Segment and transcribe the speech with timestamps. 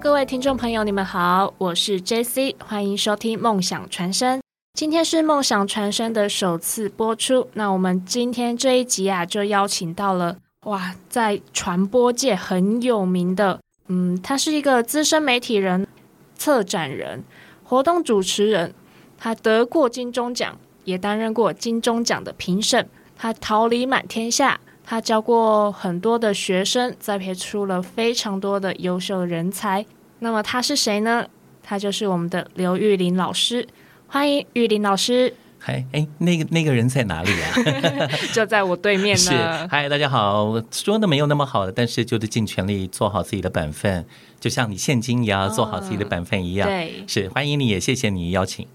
[0.00, 4.38] 各位听众朋友，你们好，我是 JC，欢迎收听《梦想传声》。
[4.72, 15.86] 今天是《梦想传声》的首次播出，那我们今天这一集啊，就邀请到了哇，在传播界很有名的，嗯，他是一个资深媒体人、
[16.34, 17.22] 策展人、
[17.62, 18.72] 活动主持人，
[19.18, 22.88] 他得过金钟奖，也担任过金钟奖的评审，
[23.18, 24.58] 他桃李满天下。
[24.82, 29.86] 他教过很多的学生，栽培出了非常多的优秀人才。
[30.20, 31.26] 那么他是谁呢？
[31.62, 33.66] 他就是我们的刘玉林老师。
[34.06, 35.34] 欢迎玉林老师。
[35.58, 37.48] 嗨，哎，那个那个人在哪里啊？
[38.32, 39.68] 就在我对面呢。
[39.68, 40.62] 嗨，大家好。
[40.70, 44.04] 说的没有那么好，但是就是尽全力做好自己的本分，
[44.38, 46.68] 就像你现金也要做好自己的本分一样。
[46.68, 48.66] 对，是欢迎你，也谢谢你邀请。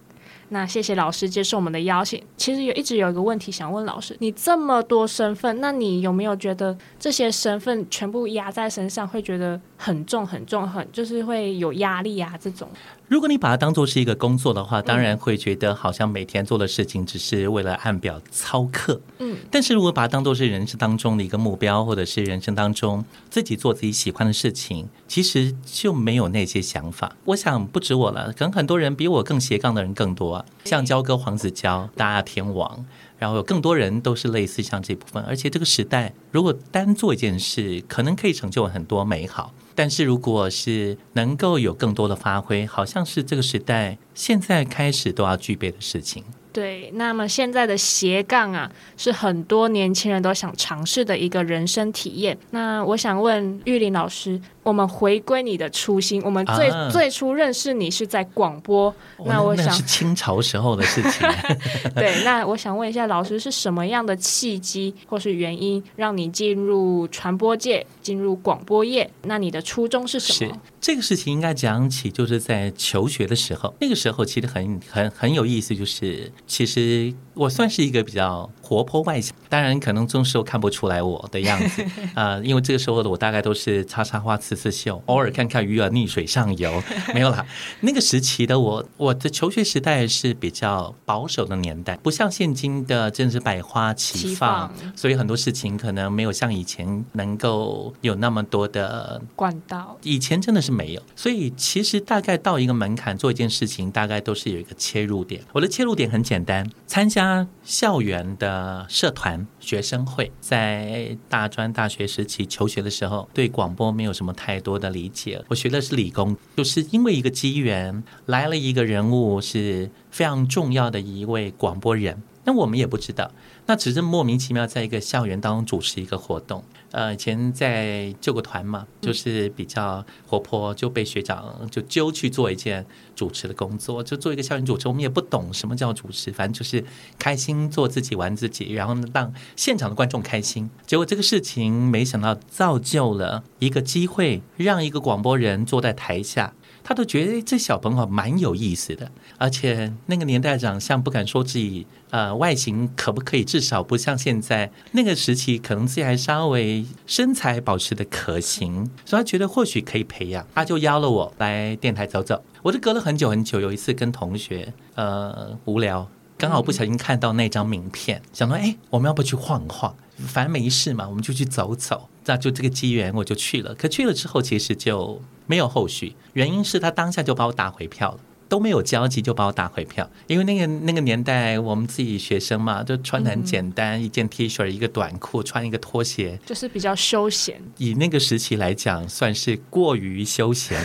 [0.50, 2.22] 那谢谢老师接受我们的邀请。
[2.38, 12.34] 其实有一直有一个问题想问老师：你这么多身份，那你有没有觉得这些身份全部压在身上，会觉得很重、很重、很就是会有压力啊？
[12.40, 12.68] 这种？
[13.08, 19.00] 如果你把它当做是一个工作的话，当然会觉得好像每天做的事情只是为了按表操课。
[19.20, 27.16] 嗯，但是如果把它当做是人生当中的一个目标，或者是人生当中自己做自己喜欢的事情，其实就没有那些想法。
[27.26, 32.84] 我想不止我了，可能很多人比我更斜杠的人更多啊，像焦哥、黄子佼、大天王，
[33.20, 35.24] 然后有更多人都是类似像这部分。
[35.26, 39.54] 而且这个时代，如果单做一件事，可能可以成就很多美好。
[39.76, 46.24] 但是，如果是能够有更多的发挥，好像是这个时代现在开始都要具备的事情。
[46.56, 52.38] 对，那么现在的斜杠啊，是很多年轻人都想尝试的一个人生体验。
[52.52, 54.40] 那我想问玉林老师。
[54.66, 56.20] 我们回归你的初心。
[56.26, 58.92] 我们最最初认识你是在广播。
[59.24, 61.30] 那我想是清朝时候的事情。
[61.94, 69.08] 对，那我想问一下老师，是什么样的契机或是原因让你进入传播界、进入广播业？
[69.26, 70.60] 那你的初衷是什么？
[70.86, 73.74] 这个事情应该讲起，就是在求学的时候。
[73.82, 86.82] 那个时候其实很很很有意思，就是其实我算是一个比较活泼外向，当然可能这时候看不出来我的样子啊， 因为这个时候的我大概都是插插花、刺刺绣，偶尔看看鱼儿逆水上游，
[87.14, 87.46] 没有啦。
[87.82, 99.98] 那个时期的我，我的求学时代是比较保守的年代，不像现今的真是百花齐放，所以很多事情可能没有像以前能够有那么多的管道。
[100.02, 105.42] 以前真的是没有，所以其实大概到一个门槛做一件事情，大概都是有一个切入点。
[105.54, 110.32] 我的切入点很简单，参加校园的呃社团、学生会。
[110.40, 114.36] 在大专大学时期求学的时候，对广播没有什么。
[114.36, 122.22] 太多的理解，我学的是理工，就是因为一个机缘来了一个人物，是非常重要的一位广播人。
[122.46, 123.30] 那我们也不知道，
[123.66, 126.64] 那只是莫名其妙在一个校园当中主持一个活动。
[126.92, 132.86] 呃，以前在救国团嘛，就是比较活泼，就被学长就揪去做一件
[133.16, 134.88] 主持的工作，就做一个校园主持。
[134.88, 136.86] 我们也不懂什么叫主持，反正就是
[137.20, 140.70] 开心做自己，玩自己，然后让现场的观众开心。
[140.86, 146.54] 结果这个事情没想到造就了一个机会，让一个广播人坐在台下。
[146.88, 149.10] 他都觉得这小朋友蛮有意思的，
[149.40, 162.44] 而且那个年代长相不敢说自己呃外形可不可以，至少不像现在那个时期，可能自己还稍微身材保持的可行，所以他觉得或许可以培养，他就邀了我来电台走走。
[162.62, 166.08] 我就隔了很久很久，有一次跟同学呃无聊，
[166.46, 169.96] 刚好不小心看到那张名片，想说哎，我们要不去晃晃？
[170.28, 172.08] 反正没事嘛，我们就去走走。
[172.26, 173.74] 那就这个机缘，我就去了。
[173.74, 176.16] 可去了之后，其实就没有后续。
[176.34, 180.08] 原因是他当下就把我打回票了，都没有交集就把我打回票。
[180.28, 187.60] 因为那个那个年代，我们自己学生嘛，就穿的很简单，一件 T 恤，一个短裤，穿一个拖鞋，就是比较休闲。
[187.80, 190.80] 以那个时期来讲，算是过于休闲。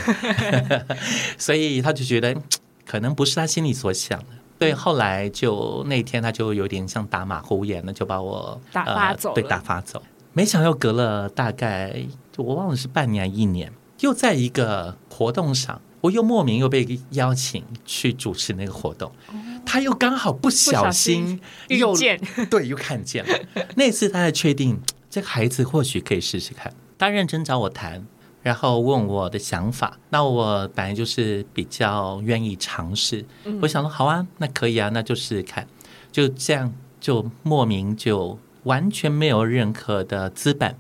[1.37, 2.35] 所以他就觉得
[2.87, 4.40] 可能不是他心里所想的。
[4.61, 10.03] 对，后来就那天他就有点像打马虎眼了，就把我打发走，对，打发走。
[10.35, 12.05] 没想到隔了大概，
[12.37, 19.11] 我忘了是半年一年，又在一个活动上，我又莫名又被邀请去主持那个活动，
[19.65, 22.21] 他又刚好不小心又见，
[22.51, 23.65] 对，又看见了。
[23.77, 24.79] 那次他才确定
[25.09, 28.06] 这个孩子或许可以试试看，他认真找我谈，
[28.43, 29.99] 然后问我的想法。
[30.11, 33.25] 那我本来就是比较愿意尝试，
[33.63, 35.67] 我想说好啊，那可以啊，那就试试看。
[36.13, 38.39] 就这样，就莫名就。
[38.65, 40.77] 完全没有任何的资本，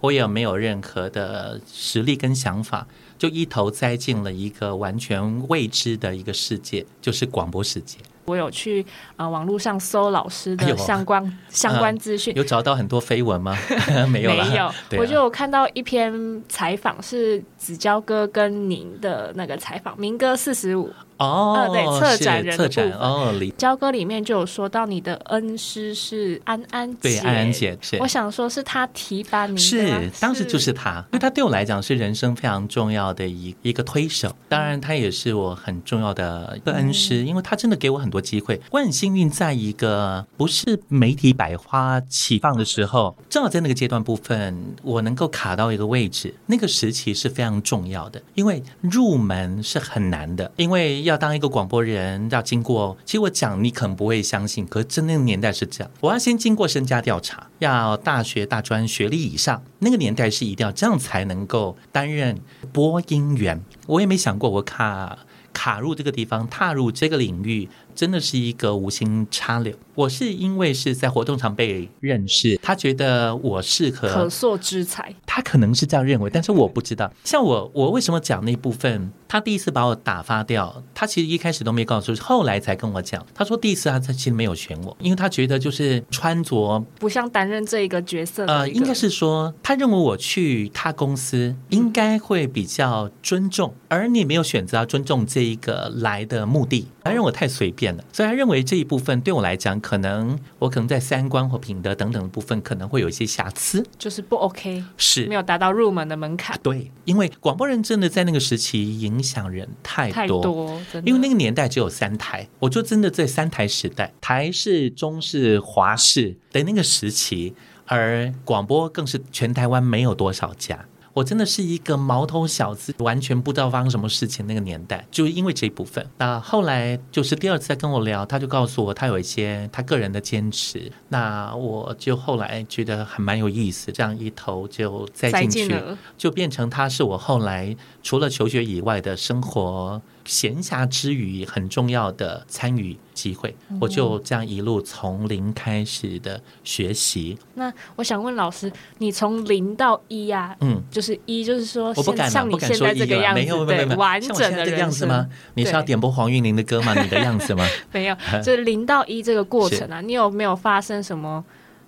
[0.00, 2.86] 我也没有任何的实力跟想法，
[3.16, 7.96] 就一头栽进了一个完全未知的一个世界，就是广播世界。
[8.24, 8.84] 我有去
[9.16, 12.34] 呃网络上搜老师的相关、相关资讯。
[12.36, 13.56] 有找到很多绯闻吗？
[14.08, 20.90] 没有，没有，啊我就有看到一篇采访，是子娇哥跟您的那个采访，民歌四十五，
[21.22, 34.34] 哦，呃对策展人的部分展哦，李娇歌里面就有说到你的恩师是安安姐，对安安姐是我想说是他提拔你是，当时就是他，因为他对我来讲是人生非常重要的一一个推手。
[34.48, 38.60] 当然，他也是我很重要的一个恩师，因为他真的给我很多机会。
[38.70, 46.34] 我很幸运，在一个不是媒体百花齐放的时候，正好在那个阶段部分，我能够卡到一个位置。
[46.46, 52.96] 那个时期是非常重要的，因为入门是很难的，因为要要当一个广播人，要经过。
[53.04, 62.40] 其实我讲你可能不会相信，可是真的那个年代是这样，我要先经过身家调查，要大学、大专学历以上，那个年代是一定要这样才能够担任
[62.72, 63.62] 播音员。
[63.86, 65.18] 我也没想过我卡
[65.52, 69.74] 卡入这个地方，踏入这个领域，真的是一个无心插柳。
[69.94, 77.12] 我是因为是在活动场被认识，他觉得我适合可塑之才，他可能是这样认为，但是我不知道。
[77.24, 79.12] 像我，我为什么讲那部分？
[79.28, 83.24] 他第一次把我打发掉，他其实一开始都没告诉，后来才跟我讲。
[83.34, 105.26] 他说第一次他他其实没有选我，因为他觉得就是穿着不像担任这一个角色的呃，应该是说，他认为我去他公司应该会比较尊重，而你没有选择要尊重这一个来的目的，他认为我太随便了，所以他认为这一部分对我来讲，可能我可能在三观或品德等等的部分可能会有一些瑕疵，就是不 OK，是。
[105.26, 106.58] 没有达到入门的门槛。
[106.62, 117.54] 对，因为广播人真的在那个时期影响人太太多，因为那个年代只有三台，我就真的在三台时代，台视、中视、华视的那个时期，
[117.86, 120.86] 而广播更是全台湾没有多少家。
[121.14, 124.46] 我真的是一个毛头小子，完全不知道发生什么事情。
[124.46, 126.06] 那个年代，就是因为这一部分。
[126.18, 130.90] 那后来就是第二次再跟我聊，他就告诉我他有一些他个人的坚持。
[131.08, 135.68] 那我就后来觉得还蛮有意思，这样一头就栽进去。
[135.68, 143.54] 进，就变成他是我后来除了求学以外的生活闲暇之余很重要的参与机会。
[143.80, 150.82] 我就这样一路从零开始的学习，那我想问老师，你从零到一啊，嗯。
[150.90, 155.26] 就是一，就是说我不敢啊，现像不敢你现在说这个样子，没有没有没有，对完整的这个样子吗？
[155.54, 156.94] 你是要点播黄韵玲的歌吗？
[157.00, 157.66] 你的样子吗？
[157.92, 161.42] 没有，就是零到一这个过程啊，你有没有发生什么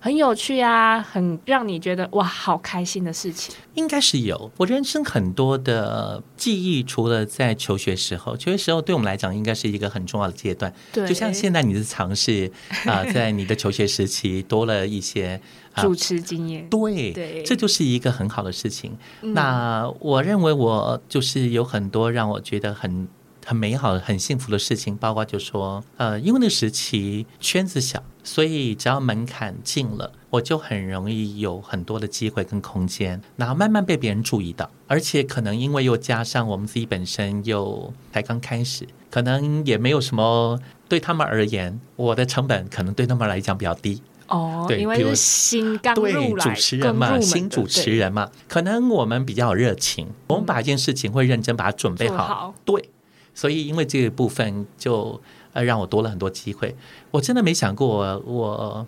[0.05, 3.55] 很有趣啊，很让你觉得哇好开心的事情？
[3.73, 4.51] 应该是有。
[4.57, 10.71] 我人生很多的记忆，除了在求学时候，求学时候对我们来讲应该是一个很重要的阶段。
[10.93, 12.51] 对，就像现在你的尝试
[12.85, 15.41] 啊、 在你的求学时期多了一些
[15.73, 18.95] 啊主持经验，对，对这就是一个很好的事情。
[19.23, 23.07] 嗯那我认为我就是有很多让我觉得很
[23.45, 40.59] 很美好、很幸福的事情，包括就说，呃，因为那个时期圈子小，所以只要门槛进了，我就很容易有很多的机会跟空间，然后慢慢被别人注意到，而且可能因为又加上我们自己本身又才刚开始，可能也没有什么。
[40.87, 52.89] 对他们而言，我的成本可能对他们来讲比较低，哦，对因为是新刚对，入来，主持人嘛，新主持人嘛，可能我们比较热情，我们把一件事情会认真把它准备好对，
[53.35, 55.21] 所以因为这个部分就
[55.53, 56.75] 呃让我多了很多机会，
[57.11, 58.87] 我真的没想过我我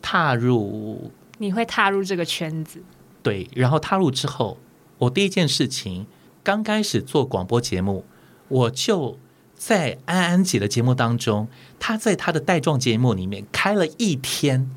[0.00, 2.80] 踏入你会踏入这个圈子，
[3.22, 4.58] 对，然后踏入之后，
[4.98, 6.06] 我第一件事情
[6.44, 8.04] 刚开始做广播节目，
[8.48, 9.18] 我就
[9.54, 11.48] 在安安姐的节目当中，
[11.80, 14.70] 她在她的带状节目里面开了一天。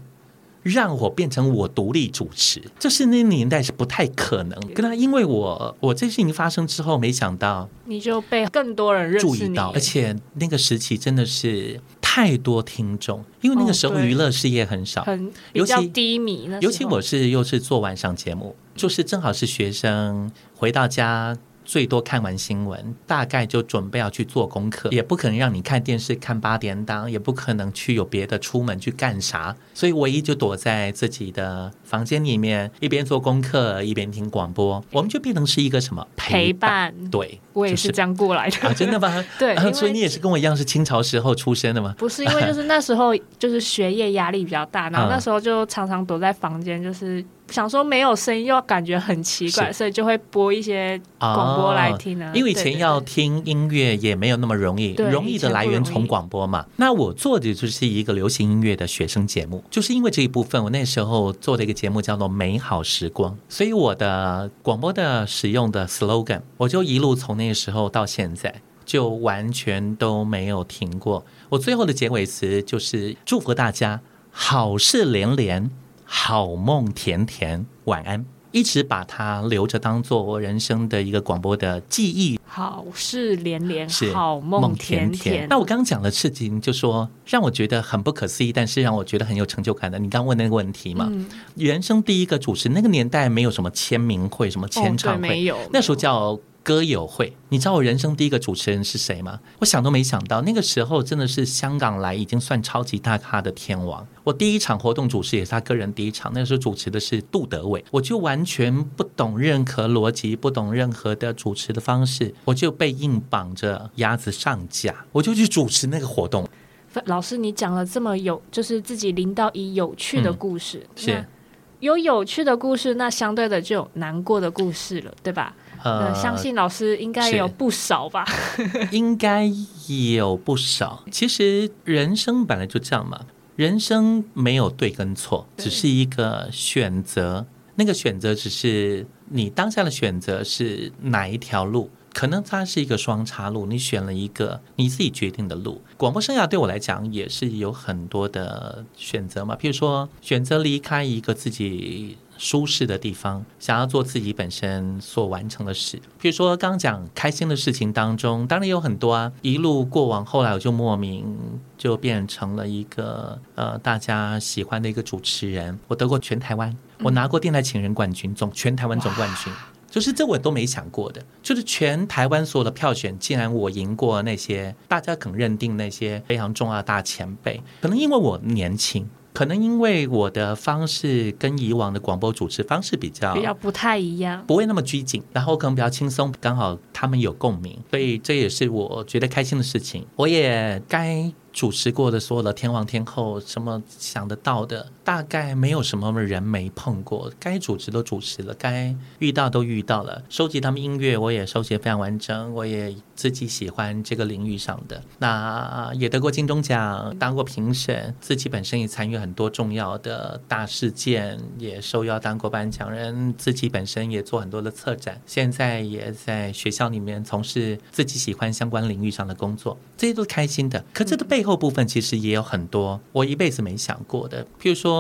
[0.64, 4.68] 让我变成我独立主持，这是那个年代是不太可能的。
[4.74, 16.50] 跟他，因为我我这事情发生之后，没想到你就被更多人注意到，而且那个时期真的是太多听众，因为那个时候娱乐事业很少，很尤其比较低迷。
[16.62, 21.38] 尤其我是又是做晚上节目，就是正好是学生回到家。
[21.64, 36.72] 最多看完新闻，大概就准备要去做功课，也不可能让你看电视看八点档，也不可能去有别的出门去干啥，所以唯一就躲在自己的房间里面，一边做功课一边听广播，我们就变成是一个什么陪伴？
[36.72, 38.68] 伴，对，我也是这样过来的。
[38.68, 39.24] 啊，真的吗？
[39.38, 41.96] 对啊所以你也是跟我一样是清朝时候出生的吗？
[41.98, 52.32] 不是因为就是那时候就是学业压力比较大，然后嗯那时候就常常躲在房间，就是想说没有声音又感觉很奇怪，所以就会播一些广播来听啊。
[52.34, 56.66] 因为以前要听音乐也没有那么容易，容易的来源从广播嘛。
[56.78, 68.62] 那我做的就是一个流行音乐的学生节目，就是因为这一部分，我那时候做的一个节目叫做《美好时光》，所以我的广播的使用的 slogan，我就一路从那个时候到现在。
[68.84, 71.24] 就完全都没有停过。
[71.50, 75.70] 我最后的结尾词就是祝福大家好事连连，
[76.14, 78.26] 好梦甜甜，晚安。
[78.52, 82.38] 一直把它留着，当做我人生的一个广播的记忆。
[82.46, 85.48] 好事连连，是好梦甜甜。
[85.50, 89.98] 那我刚刚讲的事情，就说让我觉得很不可思议，但是让我觉得很有成就感的。
[89.98, 91.10] 你刚问那个问题嘛？
[91.56, 96.38] 人生第一个主持，那个年代没有什么签名会，什么签唱会，没有，那时候叫。
[96.64, 99.40] 歌友会，你知道我人生第一个主持人是谁吗？
[99.60, 104.06] 我想都没想到，那个时候真的是香港来已经算超级大咖的天王。
[104.24, 116.48] 我第一场活动主持也是他个人第一场，那时候主持的是杜德伟，我就完全不懂任何逻辑，不懂任何的主持的方式，我就被硬绑着鸭子上架，我就去主持那个活动。
[117.06, 121.26] 老师，你讲了这么有，就是自己零到一有趣的故事，是
[121.80, 125.56] 有有趣的故事，那相对的就有难过的故事了，对吧？
[125.84, 128.26] 呃，相信老师应该有不少吧？
[128.92, 129.50] 应该
[130.10, 131.04] 有不少。
[131.12, 137.46] 其实人生本来就这样嘛，人生没有对跟错，只是一个选择。
[137.76, 141.90] 那个选择只是你当下的选择是哪一条路？
[142.14, 145.82] 可能它是一个双岔路，你选了一个你自己决定的路。
[145.96, 152.18] 广播生涯对我来讲也是有很多的选择嘛，譬如说选择离开一个自己。
[152.42, 156.02] 舒适的地方，想要做自己本身所完成的事。
[156.20, 159.32] 比如说，刚讲开心的事情当中，当然有很多啊。
[159.44, 161.38] 一路过往，后来我就莫名
[161.78, 165.78] 就变成了一个呃大家喜欢的一个主持人。
[165.88, 169.54] 我得过全台湾，我拿过电台情人冠军，总全台湾总冠军，
[169.92, 171.24] 就是这我都没想过的。
[171.44, 177.62] 就是全台湾所有的票选，竟然我赢过那些大家肯认定那些非常重要的大前辈。
[177.82, 179.08] 可能因为我年轻。
[179.34, 190.06] 可能因为我的方式跟以往的广播主持方式比较比较不太一样，不会那么拘谨，然后可能比较轻松，刚好他们有共鸣，所以这也是我觉得开心的事情。
[190.16, 191.32] 我也该。
[191.54, 197.32] 主持过的所有的天王天后，什么想得到的，大概没有什么人没碰过。
[197.40, 200.22] 该主持都主持了，该遇到都遇到了。
[200.30, 202.54] 收集他们音乐，我也收集非常完整。
[202.54, 220.86] 我也自己喜欢这个领域上的，那也得过金钟奖，当过评审，自己本身也参与很多重要的大事件，也受邀当过颁奖人，自己本身也做很多的策展，现在也在学校里面从事自己喜欢相关领域上的工作，这些都是开心的。
[220.94, 221.26] 可这个。
[221.32, 224.92] 背后部分其实也有很多我一辈子没想过的，譬如说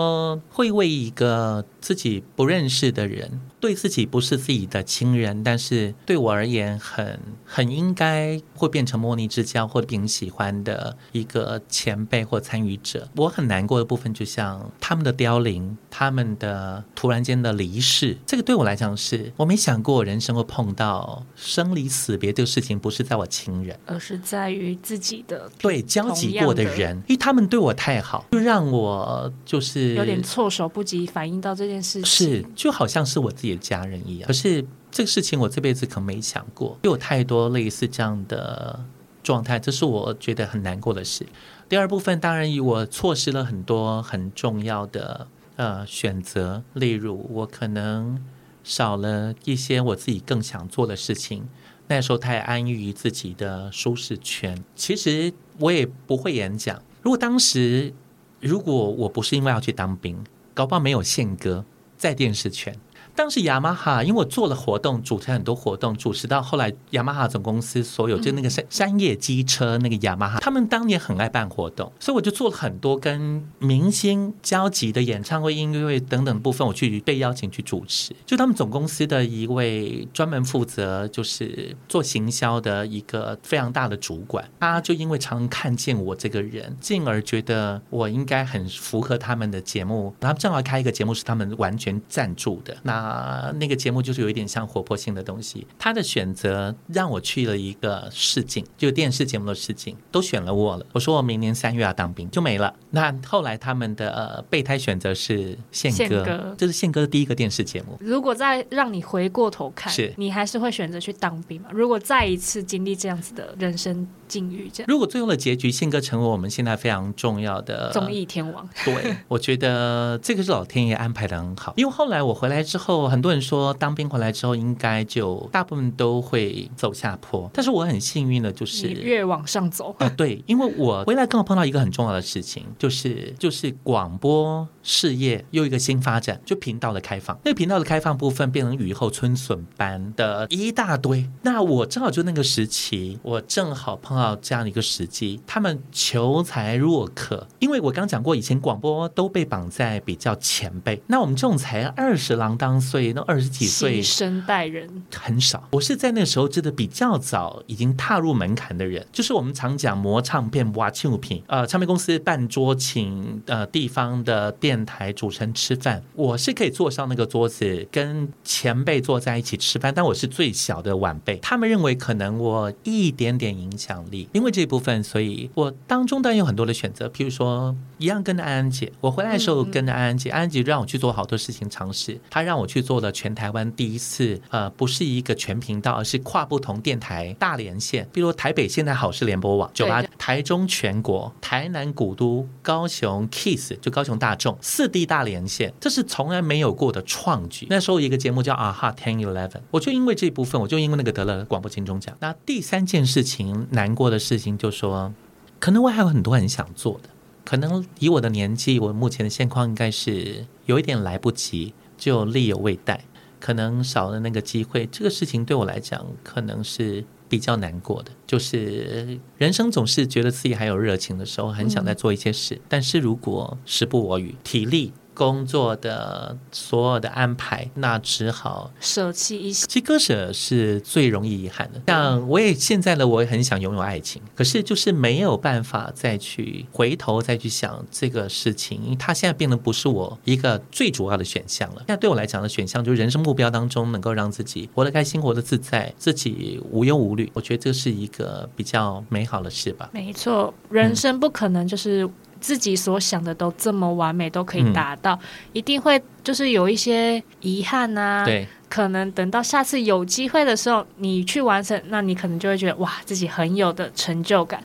[0.49, 3.41] 会为一个自己不认识的人。
[3.59, 13.07] 对自己不是自己的亲人，但是对我而言很很应该会变成莫逆之交或者喜欢的一个前辈或参与者。
[13.17, 33.61] 我很难过的部分，就像他们的凋零，他们的突然间的离世，这个对我来讲是我没想过人生会碰到生离死别这个事情，不是在我亲人，而是在于自己的对交集过的人，因为他们对我太好，就让我就是有点措手不及，反应到这件事情是就好像是我自己的。
[33.61, 38.83] 家人一样，可是这个事情我这辈子可没想过，有太多类似这样的
[39.23, 41.25] 状态，这是我觉得很难过的事。
[41.69, 48.21] 第二部分，当然我错失了很多很重要的呃选择，例如我可能
[48.63, 51.47] 少了一些我自己更想做的事情。
[51.87, 56.81] 那时候太安于自己的舒适圈，其实我也不会演讲。
[57.01, 57.93] 如果当时
[58.41, 60.17] 如果我不是因为要去当兵，
[60.53, 61.63] 搞不好没有宪哥
[61.95, 62.75] 在电视圈。
[63.15, 78.15] 当时雅马哈，因为我做了活动，主持很多活动，主持到后来雅马哈总公司所有就那个山山叶机车那个雅马哈，他们当年很爱办活动，所以我就做了很多跟明星交集的演唱会、音乐会等等部分，我去被邀请去主持。
[78.25, 90.15] 就他们总公司的一位专门负责就是做行销的一个非常大的主管，他就因为常看见我这个人，进而觉得我应该很符合他们的节目。
[90.19, 93.00] 然后正好开一个节目是他们完全赞助的，那。
[93.01, 95.65] 啊，那个节目就是有一点像活泼性的东西。
[95.79, 100.85] 他的选择让我去了一个试镜，就电视节目的试镜，都选了我了。
[100.93, 102.75] 我说我明年三月要当兵，就没了。
[102.91, 107.97] 那后来他们的呃备胎选择是宪哥，这是宪哥的第一个电视节目。
[107.99, 111.69] 如果再让你回过头看，是你还是会选择去当兵吗？
[111.71, 121.73] 如果再一次经历这样子的人生境遇，这样，如果最后的结局宪哥成为我们现在非常重要的综艺天王， 对，我觉得这个是老天爷安排的很好。
[121.77, 123.01] 因为后来我回来之后。
[123.11, 127.49] 很多人说当兵回来之后，应该就大部分都会走下坡。
[127.53, 130.09] 但是我很幸运的，就是越往上走啊。
[130.15, 137.39] 对，因为我回来刚好碰到一个很重要的事情，就是就是广播事业又一个新发展，就频道的开放。
[137.45, 141.29] 那频道的开放部分变成雨后春笋般的一大堆。
[141.43, 147.47] 那我正好就那个时期，我正好碰到这样的一个时机，他们求才若渴。
[147.59, 155.67] 因为我刚讲过，以前广播都被绑在比较前辈，那我们这种才二十郎当岁，那二十几岁新生代人很少。
[155.73, 190.09] 我是在那个时候真的比较早已经踏入门槛的人，就是我们常讲磨唱片、挖庆品，呃，唱片公司办桌请呃地方的电台主持人吃饭，我是可以坐上那个桌子跟前辈坐在一起吃饭，但我是最小的晚辈，他们认为可能我一点点影响力，因为这部分，所以我当中当然有很多的选择，譬如说一样跟着安安姐，我回来的时候跟着安安姐，安安姐让我去做好多事情尝试，她让我去做了全台湾第一次，呃，不是一个全频道，而是跨不同电台大连线，比如台北现在好事联播网、九八对。
[190.17, 197.67] 台中全国、台南古都、高雄 Kiss 就高雄大众四 D 大连线，这是从来没有过的创举。
[197.69, 202.15] 那时候一个节目叫啊哈 Ten Eleven，我就因为这部分，我就因为那个得了广播金钟奖。
[202.19, 205.13] 那第三件事情难过的事情，就说
[205.59, 207.09] 可能我还有很多很想做的，
[207.43, 213.05] 可能以我的年纪，我目前的现况应该是有一点来不及，就力有未逮，
[213.39, 214.85] 可能少了那个机会。
[214.91, 217.03] 这个事情对我来讲，可能是。
[217.31, 222.59] 比较难过的，就是人生总是觉得自己还有热情的时候，很想再做一些事。
[222.67, 229.67] 但是如果时不我与，体力、工作的所有的安排，那只好舍弃一些。
[229.67, 231.79] 其实割舍是最容易遗憾的。
[231.85, 241.75] 像我也现在呢，我也很想拥有爱情，可是就是没有办法再去回头再去想这个事情，因为它现在变得不是我一个最主要的选项了。
[241.81, 247.29] 现在对我来讲的选项就是人生目标当中能够让自己活得开心、活得自在，自己无忧无虑。
[247.35, 249.87] 我觉得这是一个比较美好的事吧。
[249.93, 252.09] 没错，人生不可能就是
[252.41, 255.17] 自己所想的都这么完美，都可以达到，
[255.53, 264.61] 一定会就是有一些遗憾呐、对，可能等到下次有机会的时候，你去完成，那你可能就会觉得哇，自己很有的成就感。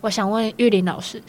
[0.00, 1.22] 我想问玉林老师，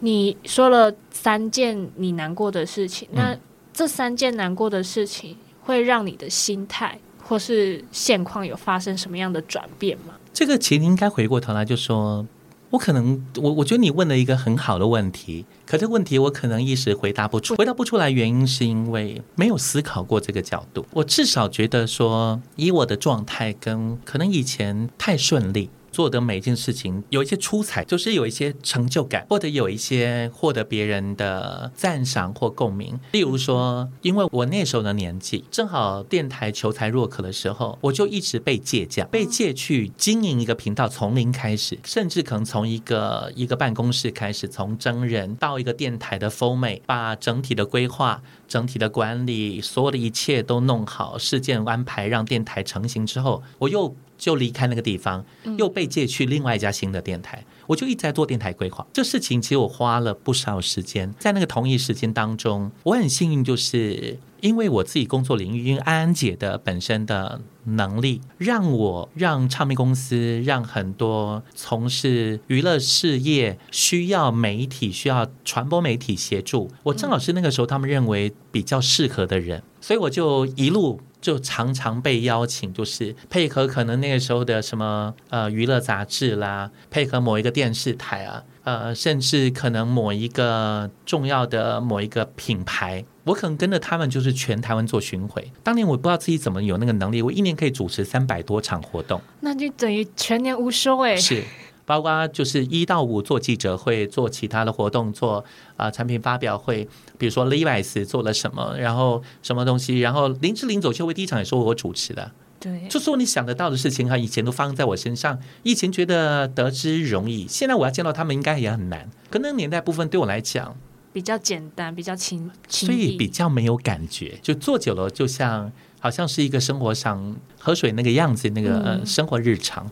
[0.00, 3.36] 你说了三件你难过的事情，那
[3.72, 10.14] 这三件难过的事情会让你的心态或是现况有发生什么样的转变吗？
[10.32, 12.26] 这个其实应该回过头来就说，
[12.72, 20.86] 我可能我我觉得你问了一个很好的问题，可这问题我可能一时回答不出，回答不出来原因是因为没有思考过这个角度。
[20.92, 25.68] 我至少觉得说，以我的状态跟可能以前太顺利。
[25.92, 32.98] 做的每一件事情有一些出彩，就是有一些成就感，或者有一些获得别人的赞赏或共鸣。
[33.12, 53.94] 例如说，因为我那时候的年纪，正好电台求才若渴的时候，我就一直被借将，被借去经营一个频道，从零开始，甚至可能从一个一个办公室开始，从真人到一个电台的 f o m 把整体的规划、整体的管理，所有的一切都弄好，事件安排让电台成型之后，我又。
[54.22, 55.24] 就离开那个地方，
[55.58, 58.86] 又被借去另外一家新的电台，我就一直在做电台规划。
[58.92, 81.00] 这事情其实我花了不少时间，在那个同一时间当中，我很幸运，就是因为我自己工作领域，因为安安姐的本身的能力，让我让唱片公司，让很多从事娱乐事业需要媒体、需要传播媒体协助，我正好是那个时候他们认为比较适合的人，所以我就一路。
[81.22, 95.50] 就常常被邀请，就是配合可能那个时候的什么呃娱乐杂志啦，配合某一个电视台啊，呃，甚至可能某一个重要的某一个品牌，我可能跟着他们就是全台湾做巡回。
[95.62, 101.16] 当年我不知道自己怎么有那个能力，我一年可以主持三百多场活动，那就等于全年无休哎。
[101.16, 101.42] 是。
[101.84, 105.44] 包括就是一到五做记者会，做其他的活动，做
[105.76, 120.76] 啊、产品发表会，比如说 Levi's 做了什么，然后什么东西，然后林志玲走秀会第一场也是我主持的，对，就说你想得到的事情哈，以前都发生在我身上，以前觉得得之容易，现在我要见到他们应该也很难，可能年代部分对我来讲，
[121.12, 129.06] 比较简单，比较轻，轻所以比较没有感觉，就做久了，就像好像是一个生活上喝水那个样子，那个、呃嗯。
[129.06, 129.84] 生活日常。
[129.86, 129.90] 哦，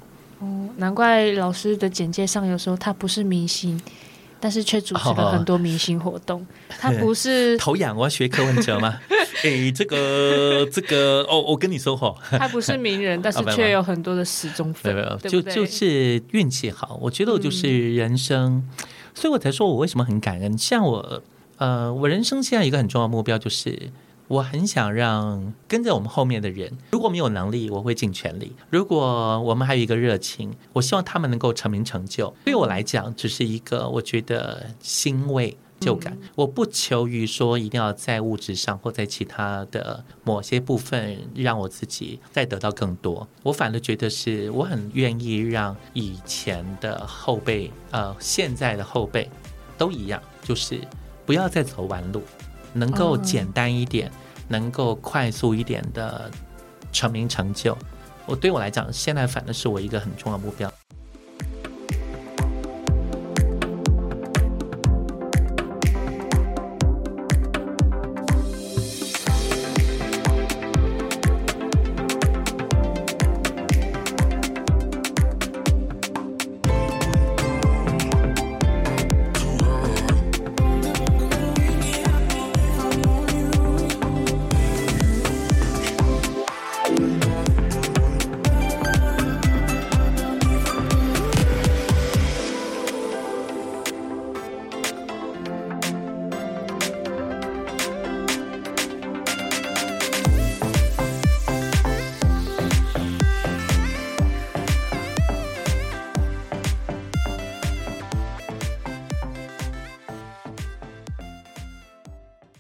[0.81, 3.81] 难怪老师的简介上有时候他不是明星，
[4.41, 6.45] 但是却主持哦了很多明星活动。
[6.69, 8.99] 他不是， 头痒，我要学柯文哲吗？
[9.45, 16.99] 哎，这个这个哦，我跟你说哈，他不是名人，但是 却有很多的死忠没粉就就是运气好。
[17.01, 18.67] 我觉得我就是人生，
[19.15, 20.57] 所以我才说我为什么很感恩。
[20.59, 21.23] 像我，
[21.59, 23.91] 呃，我人生现在一个很重要的目标就是。
[24.31, 32.33] 我很想让跟着我们后面的人，如果我们有能力，我会尽全力；如果我们还有一个热情，我希望他们能够成名成就。
[32.45, 36.17] 对我来讲，只是一个我觉得欣慰，就感。
[36.37, 43.27] 我不求于说一定要在物质上或在其他的某些部分让我自己再得到更多。
[43.43, 49.29] 我反而觉得是我很愿意让以前的后辈，呃，现在的后辈
[49.77, 50.81] 都一样，就是
[51.27, 52.23] 不要再走弯路，
[52.73, 54.11] 能够简单一点，
[54.49, 56.31] 能够快速一点的
[56.93, 57.77] 成名成就。
[58.27, 60.73] 我对我来讲，现在反正是我一个很重要的目标，